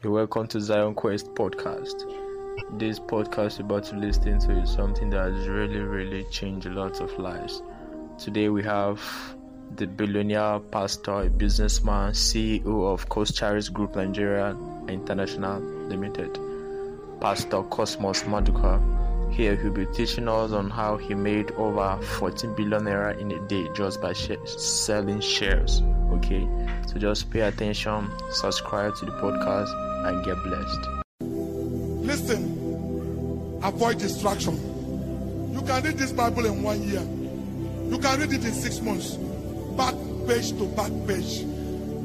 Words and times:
You're 0.00 0.12
welcome 0.12 0.46
to 0.48 0.60
Zion 0.60 0.94
Quest 0.94 1.34
podcast. 1.34 2.04
This 2.78 3.00
podcast 3.00 3.58
you're 3.58 3.66
about 3.66 3.82
to 3.86 3.96
listen 3.96 4.38
to 4.38 4.62
is 4.62 4.70
something 4.70 5.10
that 5.10 5.32
has 5.32 5.48
really, 5.48 5.80
really 5.80 6.22
changed 6.30 6.68
a 6.68 6.70
lot 6.70 7.00
of 7.00 7.18
lives. 7.18 7.64
Today 8.16 8.48
we 8.48 8.62
have 8.62 9.02
the 9.74 9.88
billionaire 9.88 10.60
pastor, 10.60 11.28
businessman, 11.30 12.12
CEO 12.12 12.92
of 12.92 13.08
Coscharis 13.08 13.72
Group 13.72 13.96
Nigeria 13.96 14.56
International 14.86 15.60
Limited, 15.60 16.38
Pastor 17.20 17.64
Cosmos 17.64 18.22
Maduka. 18.22 19.07
Here 19.38 19.54
he'll 19.54 19.70
be 19.70 19.86
teaching 19.86 20.26
us 20.26 20.50
on 20.50 20.68
how 20.68 20.96
he 20.96 21.14
made 21.14 21.52
over 21.52 21.96
14 22.18 22.56
billion 22.56 22.82
naira 22.82 23.16
in 23.20 23.30
a 23.30 23.38
day 23.46 23.68
just 23.72 24.02
by 24.02 24.12
sh- 24.12 24.32
selling 24.44 25.20
shares. 25.20 25.80
Okay, 26.10 26.44
so 26.88 26.98
just 26.98 27.30
pay 27.30 27.42
attention, 27.42 28.10
subscribe 28.32 28.96
to 28.96 29.04
the 29.04 29.12
podcast, 29.12 29.68
and 30.08 30.24
get 30.24 30.42
blessed. 30.42 30.80
Listen, 32.04 33.60
avoid 33.62 34.00
distraction. 34.00 34.56
You 35.54 35.62
can 35.62 35.84
read 35.84 35.98
this 35.98 36.10
Bible 36.10 36.44
in 36.44 36.64
one 36.64 36.82
year. 36.82 37.02
You 37.92 37.98
can 38.02 38.18
read 38.18 38.32
it 38.32 38.44
in 38.44 38.52
six 38.52 38.80
months. 38.80 39.14
Back 39.76 39.94
page 40.26 40.50
to 40.58 40.66
back 40.74 40.90
page. 41.06 41.44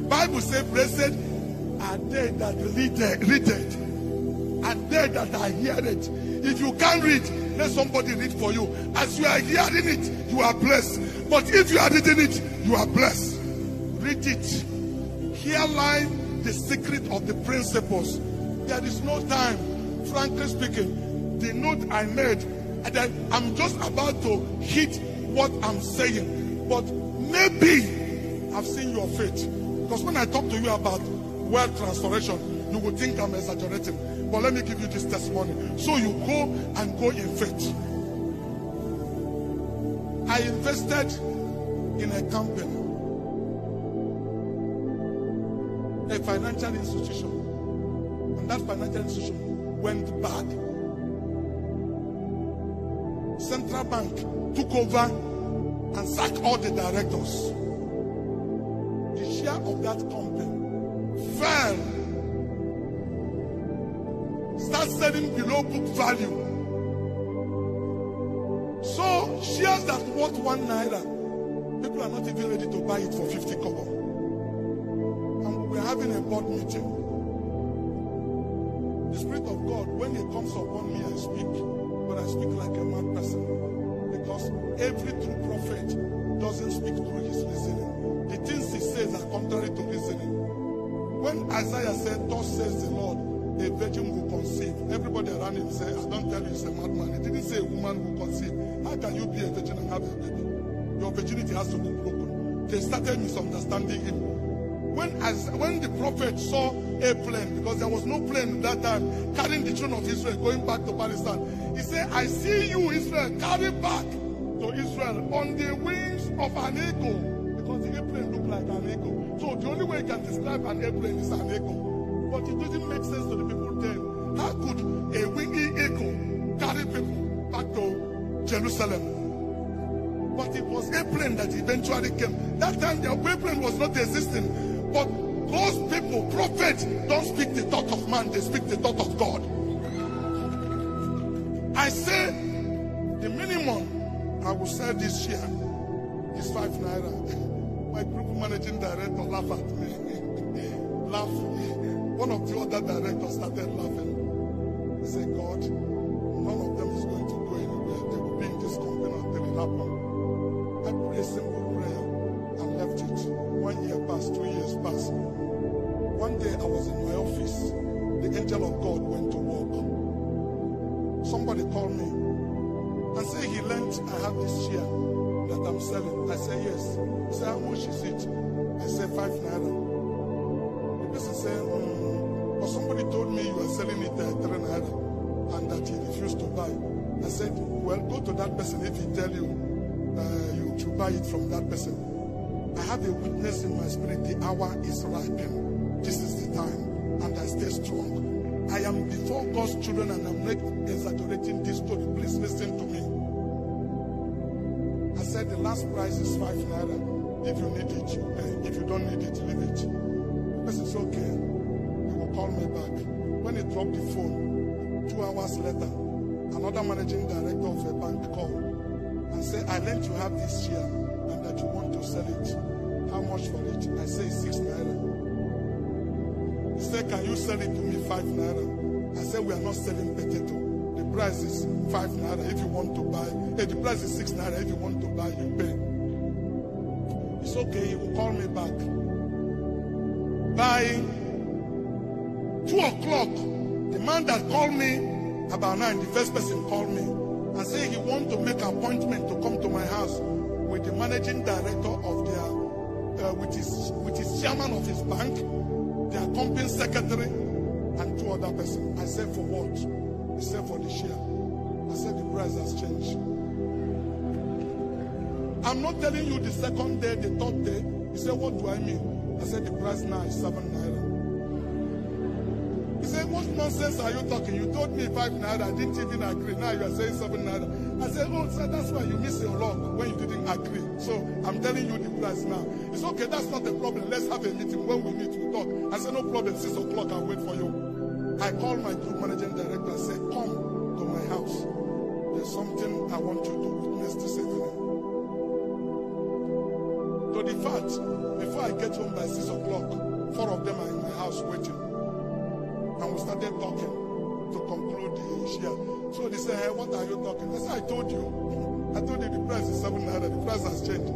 Bible 0.07 0.39
says, 0.39 0.63
blessed 0.65 1.17
are 1.81 1.97
they 1.97 2.29
that 2.29 2.55
read 2.75 2.99
it, 2.99 3.27
read 3.27 3.47
it, 3.47 3.73
and 3.73 4.89
they 4.91 5.07
that 5.07 5.33
are 5.33 5.49
hear 5.49 5.79
it. 5.79 6.22
If 6.43 6.59
you 6.59 6.73
can't 6.73 7.01
read, 7.01 7.23
let 7.57 7.71
somebody 7.71 8.13
read 8.15 8.33
for 8.33 8.51
you. 8.51 8.65
As 8.95 9.17
you 9.17 9.25
are 9.25 9.39
hearing 9.39 9.87
it, 9.87 10.31
you 10.31 10.41
are 10.41 10.53
blessed. 10.53 11.29
But 11.29 11.49
if 11.49 11.71
you 11.71 11.79
are 11.79 11.89
reading 11.89 12.19
it, 12.19 12.41
you 12.65 12.75
are 12.75 12.85
blessed. 12.85 13.39
Read 13.41 14.25
it. 14.25 15.35
Here 15.37 15.65
lie 15.67 16.05
the 16.41 16.51
secret 16.51 17.09
of 17.11 17.27
the 17.27 17.33
principles. 17.45 18.19
There 18.67 18.83
is 18.83 19.01
no 19.01 19.25
time, 19.27 19.57
frankly 20.05 20.47
speaking. 20.47 21.39
The 21.39 21.53
note 21.53 21.89
I 21.91 22.03
made, 22.05 22.43
and 22.43 22.93
then 22.93 23.27
I'm 23.31 23.55
just 23.55 23.77
about 23.77 24.21
to 24.23 24.45
hit 24.61 25.01
what 25.27 25.51
I'm 25.63 25.81
saying. 25.81 26.67
But 26.67 26.83
maybe 26.83 28.53
I've 28.53 28.67
seen 28.67 28.91
your 28.91 29.07
faith. 29.09 29.49
Because 29.83 30.03
when 30.03 30.17
I 30.17 30.25
talk 30.25 30.49
to 30.49 30.59
you 30.59 30.69
about 30.69 31.01
wealth 31.01 31.77
transformation, 31.77 32.71
you 32.71 32.79
will 32.79 32.95
think 32.95 33.19
I'm 33.19 33.33
exaggerating. 33.33 33.97
But 34.33 34.41
let 34.41 34.53
me 34.55 34.63
give 34.63 34.81
you 34.81 34.87
this 34.87 35.05
testimony. 35.05 35.77
So 35.77 35.95
you 35.95 36.11
go 36.25 36.51
and 36.75 36.97
go 36.97 37.11
in 37.11 37.35
faith. 37.35 37.71
I 40.27 40.39
invested 40.39 41.13
in 42.01 42.11
a 42.11 42.23
company, 42.31 42.73
a 46.15 46.17
financial 46.23 46.73
institution, 46.73 47.29
and 48.39 48.49
that 48.49 48.61
financial 48.61 49.03
institution 49.03 49.81
went 49.83 50.07
bad. 50.23 50.49
Central 53.39 53.83
Bank 53.83 54.15
took 54.55 54.71
over 54.73 55.11
and 55.95 56.09
sacked 56.09 56.41
all 56.41 56.57
the 56.57 56.71
directors. 56.71 57.51
The 59.19 59.25
share 59.31 59.61
of 59.61 59.83
that 59.83 59.99
company 60.09 61.37
fell 61.37 62.02
selling 64.89 65.35
below 65.35 65.63
book 65.63 65.85
value. 65.95 66.43
So 68.83 69.41
shares 69.41 69.85
that 69.85 70.01
worth 70.15 70.37
one 70.39 70.59
naira, 70.67 71.01
people 71.81 72.01
are 72.03 72.09
not 72.09 72.27
even 72.27 72.49
ready 72.49 72.67
to 72.67 72.79
buy 72.81 72.99
it 72.99 73.13
for 73.13 73.25
50 73.25 73.55
kobo. 73.55 73.83
And 75.45 75.69
we're 75.69 75.81
having 75.81 76.13
a 76.15 76.19
board 76.21 76.49
meeting. 76.49 76.83
The 79.13 79.19
Spirit 79.19 79.43
of 79.43 79.65
God, 79.67 79.87
when 79.87 80.15
it 80.15 80.31
comes 80.31 80.51
upon 80.51 80.91
me, 80.91 80.99
I 80.99 81.15
speak, 81.17 81.47
but 82.07 82.17
I 82.17 82.25
speak 82.27 82.51
like 82.57 82.75
a 82.75 82.83
mad 82.83 83.15
person. 83.15 83.45
Because 84.11 84.51
every 84.81 85.11
true 85.23 85.37
prophet 85.47 85.87
doesn't 86.39 86.71
speak 86.71 86.95
through 86.95 87.23
his 87.23 87.43
listening. 87.43 88.27
The 88.27 88.37
things 88.37 88.73
he 88.73 88.79
says 88.79 89.13
are 89.15 89.29
contrary 89.29 89.67
to 89.67 89.81
listening. 89.81 91.21
When 91.21 91.49
Isaiah 91.51 91.93
said, 91.93 92.29
Thus 92.29 92.57
says 92.57 92.83
the 92.83 92.89
Lord, 92.89 93.32
a 93.59 93.69
virgin 93.69 94.09
will 94.15 94.29
conceive. 94.29 94.75
Everybody 94.91 95.31
around 95.31 95.57
him 95.57 95.71
say, 95.71 95.87
I 95.87 96.09
don't 96.09 96.29
tell 96.29 96.41
you 96.41 96.49
it's 96.49 96.63
a 96.63 96.71
madman. 96.71 97.13
He 97.13 97.19
didn't 97.19 97.43
say 97.43 97.57
a 97.57 97.63
woman 97.63 98.03
will 98.03 98.25
conceive. 98.25 98.51
How 98.83 98.97
can 98.97 99.15
you 99.15 99.27
be 99.27 99.43
a 99.43 99.47
virgin 99.47 99.77
and 99.77 99.89
have 99.89 100.03
a 100.03 100.15
baby? 100.17 100.41
Your 100.99 101.11
virginity 101.11 101.53
has 101.53 101.69
to 101.69 101.77
be 101.77 101.89
broken. 101.89 102.67
They 102.67 102.79
started 102.79 103.19
misunderstanding 103.19 104.01
him. 104.01 104.95
When 104.95 105.09
as 105.23 105.49
when 105.51 105.79
the 105.81 105.89
prophet 105.89 106.39
saw 106.39 106.69
a 107.01 107.15
plane, 107.15 107.57
because 107.57 107.79
there 107.79 107.87
was 107.87 108.05
no 108.05 108.21
plane 108.21 108.63
at 108.63 108.81
that 108.81 108.83
time, 108.83 109.35
carrying 109.35 109.63
the 109.63 109.73
children 109.73 109.93
of 109.93 110.07
Israel 110.07 110.37
going 110.37 110.65
back 110.65 110.85
to 110.85 110.93
Palestine, 110.93 111.75
he 111.75 111.81
said, 111.81 112.11
I 112.11 112.27
see 112.27 112.69
you, 112.69 112.91
Israel, 112.91 113.29
carry 113.39 113.71
back 113.71 114.05
to 114.05 114.71
Israel 114.75 115.33
on 115.33 115.57
the 115.57 115.75
wings 115.75 116.27
of 116.39 116.55
an 116.57 116.77
eagle. 116.77 117.19
Because 117.57 117.89
the 117.89 117.95
airplane 117.95 118.31
looked 118.31 118.47
like 118.47 118.63
an 118.63 118.89
eagle. 118.89 119.37
So 119.39 119.55
the 119.55 119.67
only 119.69 119.85
way 119.85 119.97
you 119.99 120.03
can 120.03 120.23
describe 120.25 120.65
an 120.65 120.83
airplane 120.83 121.17
is 121.17 121.31
an 121.31 121.51
eagle. 121.51 121.92
But 122.33 122.49
it 122.49 122.57
didn't 122.57 122.89
make 122.89 123.03
sense 123.03 123.27
to 123.29 123.35
the 123.35 123.45
people 123.45 123.75
then. 123.75 124.35
How 124.37 124.53
could 124.53 124.79
a 125.15 125.29
wingy 125.29 125.65
eagle 125.85 126.57
carry 126.57 126.83
people 126.83 127.49
back 127.51 127.71
to 127.75 128.43
Jerusalem? 128.47 130.35
But 130.35 130.55
it 130.55 130.65
was 130.65 130.89
a 130.89 131.05
plane 131.05 131.35
that 131.35 131.53
eventually 131.53 132.09
came. 132.09 132.57
That 132.57 132.81
time 132.81 133.01
the 133.01 133.11
airplane 133.11 133.61
was 133.61 133.77
not 133.77 133.95
existing. 133.95 134.49
But 134.91 135.05
those 135.51 135.77
people, 135.93 136.27
prophets, 136.31 136.85
don't 137.07 137.23
speak 137.23 137.53
the 137.53 137.61
thought 137.69 137.91
of 137.91 138.09
man, 138.09 138.31
they 138.31 138.39
speak 138.39 138.67
the 138.67 138.77
thought 138.77 138.99
of 138.99 139.15
God. 139.15 139.43
I 141.77 141.89
say 141.89 142.31
the 143.21 143.29
minimum 143.29 144.41
I 144.43 144.53
will 144.53 144.65
sell 144.65 144.95
this 144.95 145.27
year 145.27 145.47
is 146.35 146.51
five 146.51 146.71
naira. 146.71 147.13
My 147.93 148.01
group 148.01 148.25
managing 148.37 148.79
director 148.79 149.21
laugh 149.21 149.51
at 149.51 149.69
me. 149.77 149.93
laugh 151.13 151.72
one 152.23 152.31
of 152.39 152.47
the 152.47 152.57
other 152.57 152.79
directors 152.79 153.35
started 153.35 153.67
laughing. 153.75 154.15
He 155.01 155.07
said, 155.11 155.35
God, 155.35 155.59
none 155.59 156.55
of 156.55 156.77
them 156.79 156.95
is 156.95 157.03
going 157.03 157.27
to 157.27 157.35
go 157.35 157.55
anywhere. 157.59 157.99
They 157.99 158.19
will 158.23 158.39
be 158.39 158.45
in 158.47 158.59
this 158.63 158.79
company 158.79 159.11
until 159.11 159.43
it 159.43 159.59
happens. 159.59 160.87
I 160.87 160.91
prayed 161.03 161.19
a 161.19 161.27
simple 161.27 161.67
prayer 161.75 161.99
and 162.63 162.69
left 162.79 163.03
it. 163.03 163.27
One 163.27 163.75
year 163.83 163.99
passed, 164.07 164.31
two 164.35 164.47
years 164.47 164.71
passed. 164.79 165.11
One 165.11 166.39
day 166.39 166.55
I 166.55 166.63
was 166.63 166.87
in 166.87 166.95
my 167.03 167.15
office. 167.19 167.75
The 168.23 168.39
angel 168.39 168.71
of 168.71 168.79
God 168.79 169.03
went 169.03 169.27
to 169.35 169.39
work. 169.43 171.27
Somebody 171.27 171.67
called 171.75 171.91
me 171.91 172.07
and 172.07 173.27
said 173.27 173.51
he 173.51 173.59
learned 173.67 173.99
I 173.99 174.15
have 174.23 174.39
this 174.39 174.55
share 174.71 174.91
that 175.51 175.59
I'm 175.59 175.75
selling. 175.83 176.31
I 176.31 176.39
said, 176.39 176.63
yes. 176.63 176.95
He 177.27 177.33
said, 177.35 177.51
how 177.51 177.59
much 177.59 177.83
is 177.83 177.99
it? 178.07 178.23
I 178.79 178.87
said, 178.87 179.11
five 179.11 179.35
naira. 179.43 179.92
Somebody 182.73 183.03
told 183.03 183.31
me 183.31 183.43
you 183.43 183.59
are 183.59 183.69
selling 183.69 184.01
it 184.01 184.11
at 184.11 184.33
three 184.41 184.57
naira 184.57 184.91
and 185.55 185.71
that 185.71 185.87
he 185.87 185.95
refused 186.07 186.39
to 186.39 186.45
buy. 186.45 186.71
I 187.23 187.29
said, 187.29 187.51
well, 187.53 188.01
go 188.09 188.19
to 188.21 188.33
that 188.33 188.57
person 188.57 188.85
if 188.85 188.97
he 188.97 189.05
tell 189.13 189.31
you 189.31 189.45
uh, 190.17 190.53
you 190.55 190.75
should 190.79 190.97
buy 190.97 191.09
it 191.09 191.25
from 191.25 191.49
that 191.51 191.69
person. 191.69 191.93
I 192.77 192.81
have 192.83 193.07
a 193.07 193.11
witness 193.11 193.63
in 193.63 193.77
my 193.77 193.87
spirit. 193.87 194.23
The 194.23 194.43
hour 194.43 194.75
is 194.83 195.03
ripening. 195.05 196.01
This 196.01 196.19
is 196.19 196.47
the 196.47 196.55
time, 196.55 197.21
and 197.21 197.37
I 197.37 197.45
stay 197.45 197.69
strong. 197.69 198.67
I 198.71 198.79
am 198.79 199.07
before 199.07 199.45
God's 199.53 199.75
children, 199.85 200.09
and 200.09 200.27
I'm 200.27 200.43
not 200.43 200.89
exaggerating 200.89 201.61
this 201.63 201.77
story. 201.77 202.05
Please 202.15 202.35
listen 202.37 202.77
to 202.77 202.85
me. 202.85 203.01
I 205.19 205.23
said 205.23 205.49
the 205.49 205.57
last 205.57 205.91
price 205.93 206.17
is 206.17 206.35
five 206.37 206.55
naira. 206.55 206.97
If 207.47 207.57
you 207.59 207.69
need 207.69 207.91
it, 207.91 208.09
you 208.17 208.23
pay. 208.35 208.69
If 208.69 208.75
you 208.75 208.87
don't 208.87 209.05
need 209.05 209.27
it, 209.27 209.37
leave 209.43 209.61
it. 209.69 209.75
The 209.77 210.63
person 210.65 210.85
said, 210.87 211.01
okay 211.01 211.52
call 212.33 212.51
me 212.51 212.65
back. 212.65 212.91
When 213.43 213.55
he 213.55 213.63
dropped 213.63 213.93
the 213.93 214.01
phone, 214.13 215.07
two 215.09 215.23
hours 215.23 215.57
later, 215.59 215.91
another 216.57 216.83
managing 216.83 217.27
director 217.27 217.67
of 217.67 217.85
a 217.85 217.93
bank 217.93 218.33
called 218.33 218.63
and 219.33 219.43
said, 219.43 219.69
I 219.69 219.79
learned 219.79 220.05
you 220.05 220.13
have 220.13 220.33
this 220.33 220.65
share 220.65 220.85
and 220.85 221.45
that 221.45 221.57
you 221.59 221.65
want 221.65 221.93
to 221.93 222.03
sell 222.03 222.27
it. 222.27 222.47
How 223.11 223.21
much 223.21 223.47
for 223.49 223.63
it? 223.67 223.87
I 223.99 224.05
say 224.05 224.29
six 224.29 224.57
naira. 224.57 224.95
He 226.77 226.83
said, 226.83 227.09
Can 227.09 227.25
you 227.25 227.35
sell 227.35 227.61
it 227.61 227.67
to 227.67 227.81
me 227.81 228.07
five 228.07 228.23
naira? 228.23 229.17
I 229.17 229.23
said, 229.23 229.41
We 229.41 229.53
are 229.53 229.59
not 229.59 229.75
selling 229.75 230.15
potato. 230.15 230.59
The 230.97 231.03
price 231.13 231.43
is 231.43 231.65
five 231.91 232.09
naira 232.09 232.51
if 232.51 232.59
you 232.59 232.67
want 232.67 232.95
to 232.95 233.01
buy. 233.03 233.29
Hey, 233.57 233.65
the 233.65 233.75
price 233.81 234.01
is 234.01 234.15
six 234.15 234.31
naira 234.31 234.61
if 234.61 234.67
you 234.67 234.75
want 234.75 235.01
to 235.01 235.07
buy, 235.09 235.27
you 235.27 235.55
pay. 235.57 235.77
It's 237.45 237.55
okay, 237.55 237.87
he 237.87 237.95
will 237.95 238.15
call 238.15 238.31
me 238.31 238.47
back. 238.47 238.71
Two 240.55 241.22
o'clock, 242.83 243.29
the 243.91 243.99
man 243.99 244.25
that 244.25 244.47
called 244.49 244.73
me 244.73 244.97
about 245.53 245.77
nine, 245.79 245.99
the 245.99 246.05
first 246.07 246.33
person 246.33 246.61
called 246.65 246.89
me 246.89 247.01
and 247.01 247.67
said 247.67 247.91
he 247.91 247.97
want 247.97 248.29
to 248.29 248.37
make 248.37 248.61
an 248.61 248.77
appointment 248.77 249.27
to 249.29 249.35
come 249.41 249.61
to 249.61 249.69
my 249.69 249.85
house 249.85 250.19
with 250.19 250.83
the 250.85 250.91
managing 250.93 251.43
director 251.43 251.95
of 252.03 252.25
their, 252.25 253.27
uh, 253.27 253.33
with 253.33 253.53
his 253.55 253.91
with 253.93 254.17
his 254.17 254.41
chairman 254.41 254.73
of 254.73 254.85
his 254.87 255.01
bank, 255.03 255.35
their 256.11 256.25
company 256.33 256.67
secretary, 256.67 257.27
and 257.99 258.19
two 258.19 258.31
other 258.31 258.51
person. 258.53 258.97
I 258.99 259.05
said, 259.05 259.33
for 259.35 259.43
what? 259.45 259.77
He 260.39 260.43
said, 260.43 260.65
for 260.67 260.79
the 260.79 260.89
share. 260.89 261.13
I 261.91 261.95
said, 261.95 262.17
the 262.17 262.23
price 262.33 262.55
has 262.57 262.73
changed. 262.81 263.17
I'm 265.65 265.81
not 265.81 266.01
telling 266.01 266.25
you 266.25 266.39
the 266.39 266.51
second 266.51 267.01
day, 267.01 267.15
the 267.15 267.29
third 267.37 267.63
day. 267.63 267.85
He 268.11 268.17
said, 268.17 268.33
what 268.33 268.57
do 268.57 268.67
I 268.69 268.79
mean? 268.79 269.39
I 269.39 269.45
said, 269.45 269.65
the 269.65 269.71
price 269.73 270.01
now 270.01 270.21
is 270.23 270.35
seven 270.35 270.63
naira. 270.71 271.02
He 273.03 273.09
said, 273.09 273.29
what 273.29 273.45
nonsense 273.47 273.99
are 273.99 274.11
you 274.11 274.23
talking? 274.29 274.55
You 274.55 274.71
told 274.71 274.95
me 274.95 275.07
five 275.07 275.33
naira. 275.33 275.61
I 275.63 275.71
didn't 275.75 275.99
even 275.99 276.23
agree. 276.23 276.55
Now 276.55 276.71
you 276.71 276.83
are 276.83 276.89
saying 276.89 277.15
seven 277.19 277.43
naira. 277.43 277.67
I 278.01 278.07
said, 278.07 278.27
oh, 278.31 278.47
sir, 278.47 278.65
that's 278.67 278.91
why 278.91 279.03
you 279.03 279.17
missed 279.17 279.41
your 279.41 279.57
log 279.57 279.97
when 279.99 280.11
you 280.11 280.15
didn't 280.15 280.47
agree. 280.47 280.79
So 280.99 281.15
I'm 281.43 281.61
telling 281.61 281.85
you 281.85 281.97
the 281.97 282.09
price 282.21 282.43
now. 282.43 282.65
It's 282.93 283.03
okay. 283.03 283.25
That's 283.25 283.47
not 283.47 283.67
a 283.67 283.73
problem. 283.73 284.09
Let's 284.09 284.29
have 284.29 284.45
a 284.45 284.53
meeting. 284.53 284.87
When 284.87 285.03
we 285.03 285.11
meet, 285.11 285.31
we 285.31 285.51
talk. 285.51 285.67
I 285.93 285.99
said, 285.99 286.13
no 286.13 286.23
problem. 286.23 286.55
Six 286.55 286.77
o'clock, 286.77 287.11
I'll 287.11 287.25
wait 287.25 287.41
for 287.41 287.55
you. 287.55 288.39
I 288.41 288.51
called 288.53 288.81
my 288.81 288.93
group 288.93 289.19
managing 289.19 289.53
director 289.53 289.91
and 289.91 289.99
said, 289.99 290.19
come 290.31 290.95
to 290.95 291.03
my 291.03 291.25
house. 291.27 291.67
There's 292.39 292.53
something 292.55 293.11
I 293.11 293.17
want 293.17 293.43
you 293.43 293.51
to 293.51 293.57
witness 293.59 293.72
what 306.85 306.99
are 306.99 307.05
you 307.05 307.23
talking? 307.23 307.55
I 307.55 307.59
said, 307.59 307.83
I 307.83 307.87
told 307.87 308.11
you. 308.11 308.23
I 308.95 308.99
told 308.99 309.23
you 309.23 309.29
the 309.29 309.39
price 309.47 309.67
is 309.67 309.81
seven 309.81 310.01
naira. 310.03 310.27
The 310.29 310.45
price 310.45 310.63
has 310.63 310.85
changed. 310.85 311.13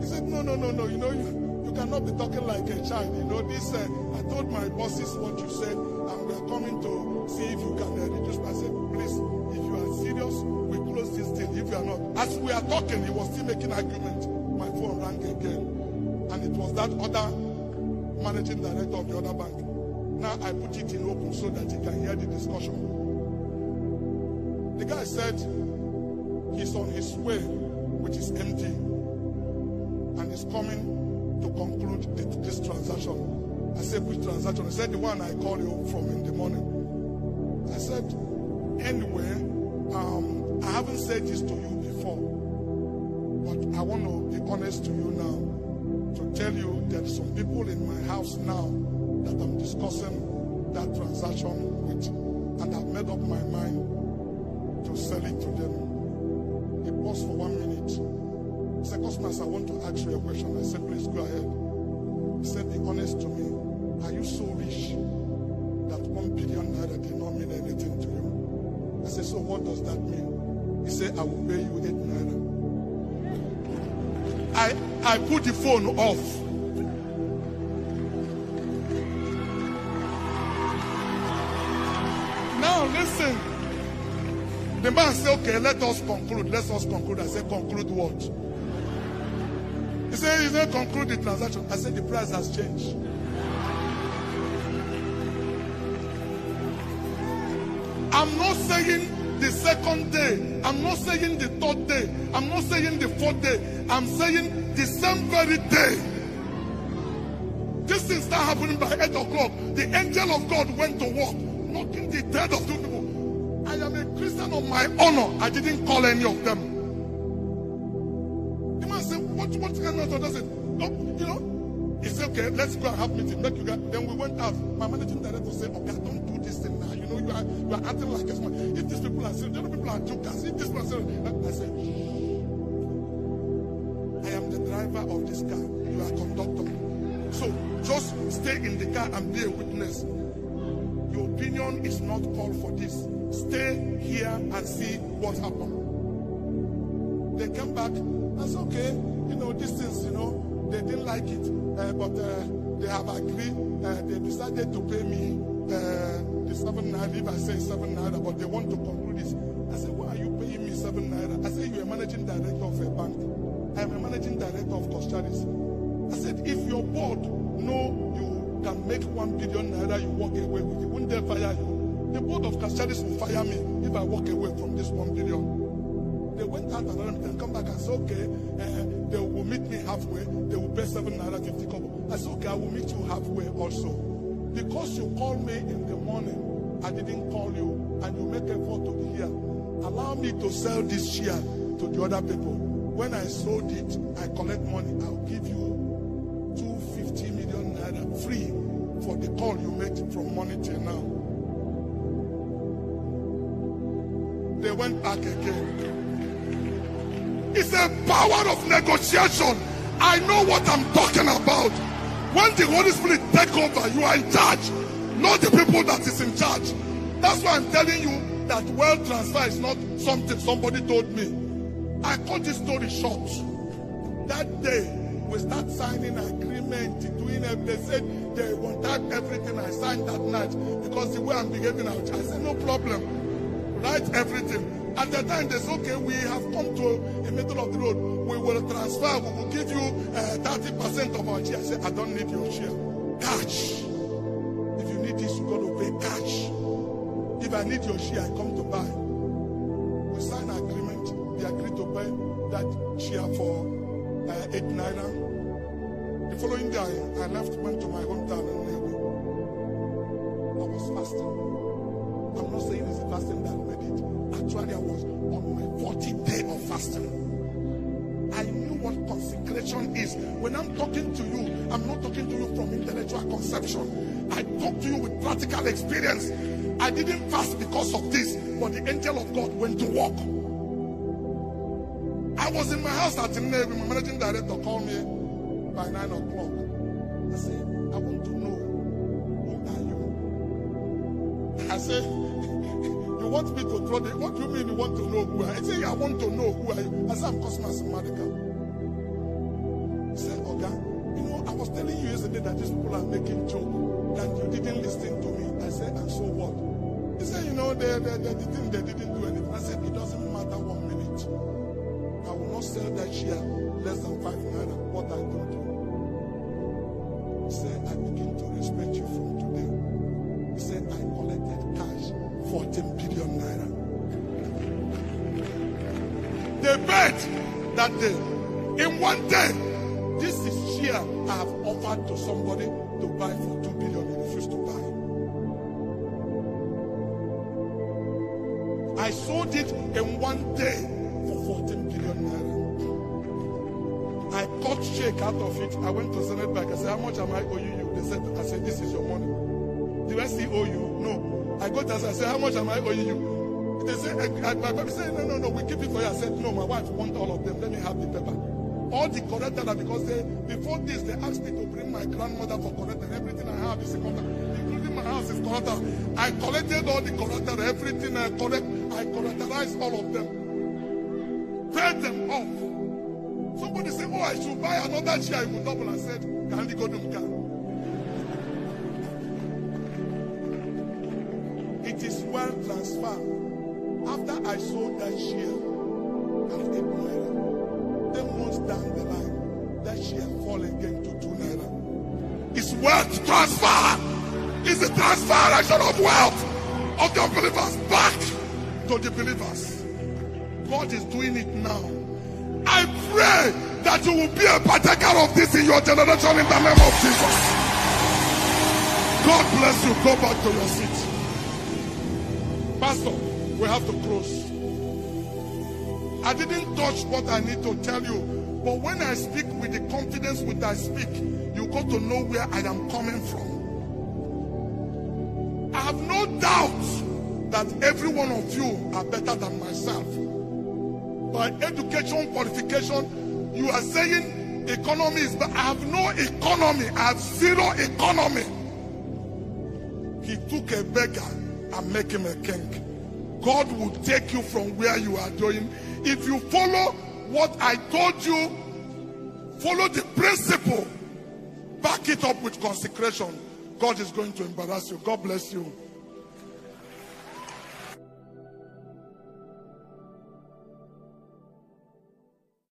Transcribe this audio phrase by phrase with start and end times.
[0.00, 0.86] He said, no, no, no, no.
[0.86, 3.16] You know, you, you cannot be talking like a child.
[3.16, 6.80] You know, this, uh, I told my bosses what you said, and we are coming
[6.82, 8.38] to see if you can uh, reduce.
[8.38, 9.16] I said, please,
[9.56, 10.34] if you are serious,
[10.68, 11.50] we close this deal.
[11.56, 14.28] If you are not, as we are talking, he was still making argument.
[14.58, 17.26] My phone rang again, and it was that other
[18.22, 19.54] managing director of the other bank.
[20.18, 22.97] Now I put it in open so that he can hear the discussion.
[24.78, 25.34] The guy said
[26.54, 28.62] he's on his way with his MD
[30.20, 33.74] and is coming to conclude this transaction.
[33.76, 34.66] I said, which transaction?
[34.66, 36.62] He said, the one I called you from in the morning.
[37.74, 38.04] I said,
[38.86, 39.32] anyway,
[39.94, 42.22] um, I haven't said this to you before,
[43.46, 47.68] but I want to be honest to you now to tell you that some people
[47.68, 48.70] in my house now
[49.26, 52.06] that I'm discussing that transaction with,
[52.62, 53.97] and I've made up my mind
[58.98, 60.56] said, Cosmas, I want to ask you a question.
[60.58, 61.44] I said, please go ahead.
[62.40, 63.54] He said, be honest to me.
[64.04, 64.90] Are you so rich
[65.90, 69.02] that one billion naira did not mean anything to you?
[69.04, 70.84] I said, so what does that mean?
[70.84, 72.48] He said, I will pay you eight naira.
[74.54, 74.74] I,
[75.04, 76.40] I put the phone off.
[82.60, 83.38] Now listen.
[84.82, 86.50] The man said, okay, let us conclude.
[86.50, 87.20] Let us conclude.
[87.20, 88.47] I said, conclude what?
[90.10, 91.66] He said, he said, conclude the transaction.
[91.70, 92.96] I said, the price has changed.
[98.12, 100.60] I'm not saying the second day.
[100.64, 102.08] I'm not saying the third day.
[102.34, 103.86] I'm not saying the fourth day.
[103.88, 106.00] I'm saying the same very day.
[107.86, 109.52] This thing started happening by 8 o'clock.
[109.74, 113.68] The angel of God went to work, knocking the dead of two people.
[113.68, 115.42] I am a Christian of my honor.
[115.42, 116.77] I didn't call any of them.
[119.60, 120.86] No,
[121.18, 121.98] you know.
[122.02, 123.44] He said, Okay, let's go and have meeting.
[123.44, 123.80] You guys.
[123.90, 124.54] Then we went out.
[124.54, 126.92] My managing director said, Okay, don't do this thing now.
[126.92, 128.52] You know, you are you are acting like a smart.
[128.54, 130.44] If these people are serious, the other people are jokers.
[130.44, 131.70] If this person, I said,
[134.24, 135.58] I am the driver of this car.
[135.58, 136.70] You are conductor.
[137.32, 137.52] So
[137.82, 140.04] just stay in the car and be a witness.
[140.04, 142.94] Your opinion is not called for this.
[143.32, 145.74] Stay here and see what happened.
[147.40, 147.92] They came back.
[148.38, 149.17] That's okay.
[149.28, 151.46] You know, these things, you know, they didn't like it.
[151.78, 152.44] Uh, but uh,
[152.80, 153.54] they have agreed.
[153.84, 155.38] Uh, they decided to pay me
[155.72, 157.14] uh, the seven naira.
[157.14, 159.34] If I say seven naira, but they want to conclude this.
[159.72, 161.44] I said, why are you paying me seven naira?
[161.44, 163.16] I said, you're a managing director of a bank.
[163.76, 165.44] I am a managing director of Coscharis.
[166.12, 170.62] I said, if your board know you can make one billion naira, you walk away
[170.62, 170.88] with it.
[170.88, 172.10] Wouldn't they fire you?
[172.12, 175.57] The board of Coscharis will fire me if I walk away from this one billion.
[176.38, 179.78] They went out and and come back and said, okay, uh, they will meet me
[179.78, 180.22] halfway.
[180.22, 182.14] They will pay seven naira fifty kobo.
[182.14, 183.90] I said, okay, I will meet you halfway also.
[184.54, 188.84] Because you called me in the morning, I didn't call you, and you make effort
[188.86, 189.26] to be here.
[189.26, 192.54] Allow me to sell this share to the other people.
[192.54, 194.94] When I sold it, I collect money.
[195.02, 198.46] I'll give you 250 million naira free
[199.04, 201.02] for the call you made from morning till now.
[204.62, 206.07] They went back again.
[207.54, 209.56] It's a power of negotiation.
[210.00, 211.72] I know what I'm talking about.
[212.34, 214.70] When the Holy Spirit take over, you are in charge,
[215.16, 216.72] not the people that is in charge.
[217.20, 221.34] That's why I'm telling you that wealth transfer is not something somebody told me.
[222.04, 223.28] I cut this story short.
[224.28, 224.94] That day,
[225.26, 227.66] we start signing agreement, doing everything.
[227.66, 229.58] They said they want that everything.
[229.58, 230.50] I signed that night
[230.82, 231.88] because the way I'm behaving.
[231.88, 233.17] I said, no problem.
[233.82, 234.94] Write everything.
[234.96, 237.96] At the time, they said, okay, we have come to the middle of the road.
[237.96, 239.18] We will transfer.
[239.20, 241.58] We will give you uh, 30% of our share.
[241.58, 242.74] I said, I don't need your share.
[243.20, 243.82] Cash.
[244.82, 246.50] If you need this, you got to pay cash.
[247.46, 248.90] If I need your share, I come to buy.
[250.12, 251.38] We sign an agreement.
[251.38, 252.10] They agreed to buy
[252.50, 252.66] that
[253.00, 253.62] share for
[254.28, 255.06] uh, eight naira.
[256.30, 256.78] The following day,
[257.22, 258.92] I left, went to my hometown in Nnewi.
[260.58, 261.38] I was fasting.
[262.38, 262.87] I'm not saying
[263.18, 263.98] fasting that made it.
[264.38, 267.06] Actually, I was on my 40th day of fasting.
[268.34, 270.14] I knew what consecration is.
[270.40, 274.28] When I'm talking to you, I'm not talking to you from intellectual conception.
[274.32, 276.30] I talk to you with practical experience.
[276.80, 280.14] I didn't fast because of this, but the angel of God went to work.
[282.38, 283.76] I was in my house at Nnewi.
[283.78, 285.02] My managing director called me
[285.74, 286.52] by nine o'clock.
[287.34, 288.56] I said, I want to know
[289.42, 289.82] who are
[291.66, 291.72] you?
[291.72, 292.04] I said,
[293.28, 295.44] You want me to throw the what do you mean you want to know who
[295.44, 295.62] I am?
[295.62, 297.08] He said, I want to know who are you.
[297.12, 298.24] I said, I'm Cosmas Maduka.
[300.12, 300.72] He said, Okay,
[301.12, 304.48] you know, I was telling you yesterday that these people are making joke and you
[304.48, 305.44] didn't listen to me.
[305.60, 307.20] I said, and so what?
[307.20, 309.52] He said, you know, they, they, they, didn't, they didn't do anything.
[309.52, 311.20] I said, it doesn't matter one minute.
[312.24, 313.44] I will not sell that share
[313.84, 314.72] less than five naira.
[314.88, 315.57] What I told.
[327.08, 328.12] Bet that day,
[328.84, 329.48] in one day,
[330.20, 334.08] this is share I have offered to somebody to buy for 2 billion.
[334.08, 334.82] He refused to buy.
[339.02, 340.76] I sold it in one day
[341.28, 342.58] for 14 billion naira.
[344.34, 345.74] I cut shake out of it.
[345.76, 346.70] I went to Senate Bank.
[346.72, 347.90] I said, How much am I owing you?
[347.94, 349.26] They said, I said, This is your money.
[350.10, 350.98] Do I still owe you?
[351.00, 351.58] No.
[351.62, 353.37] I got to I said, How much am I owing you?
[353.88, 356.06] They said, I, I, my baby said, No, no, no, we keep it for you.
[356.06, 357.58] I said, No, my wife want all of them.
[357.58, 358.36] Let me have the paper.
[358.92, 360.22] All the collateral because they
[360.54, 363.14] before this they asked me to bring my grandmother for collateral.
[363.14, 365.82] Everything I have is collateral, including my house is collateral.
[366.18, 370.26] I collected all the collateral, everything I collect, I collateralized all of them.
[371.72, 373.60] Paid them off.
[373.60, 375.40] Somebody said, Oh, I should buy another chair.
[375.40, 375.88] I will double.
[375.88, 377.22] I said, Can you go to Mka?
[381.86, 383.47] It is well transferred.
[384.48, 385.60] I sold that share
[386.48, 392.56] at 8 naira, 10 months down the line, that share fall again to 2 naira.
[392.56, 393.98] It's wealth transfer.
[394.64, 396.44] It's the transferation of wealth
[396.98, 398.18] of the believers back
[398.88, 399.84] to the believers.
[400.70, 401.84] God is doing it now.
[402.66, 403.52] I pray
[403.82, 406.94] that you will be a partaker of this in your generation in the name of
[407.04, 407.36] Jesus.
[409.28, 409.92] God bless you.
[410.04, 410.96] Go back to your seat.
[412.80, 413.12] Pastor,
[413.58, 414.44] we have to close.
[416.24, 419.80] I didn't touch what I need to tell you, but when I speak with the
[419.90, 421.08] confidence with I speak,
[421.54, 423.58] you got to know where I am coming from.
[425.74, 430.06] I have no doubt that every one of you are better than myself.
[431.32, 437.18] By education qualification, you are saying economy is but I have no economy, I have
[437.18, 438.44] zero economy.
[440.24, 441.22] He took a beggar
[441.72, 442.87] and make him a king.
[443.42, 445.70] God will take you from where you are doing.
[446.04, 446.92] If you follow
[447.28, 448.48] what I told you,
[449.60, 450.86] follow the principle,
[451.80, 453.38] back it up with consecration.
[453.78, 455.00] God is going to embarrass you.
[455.04, 455.72] God bless you.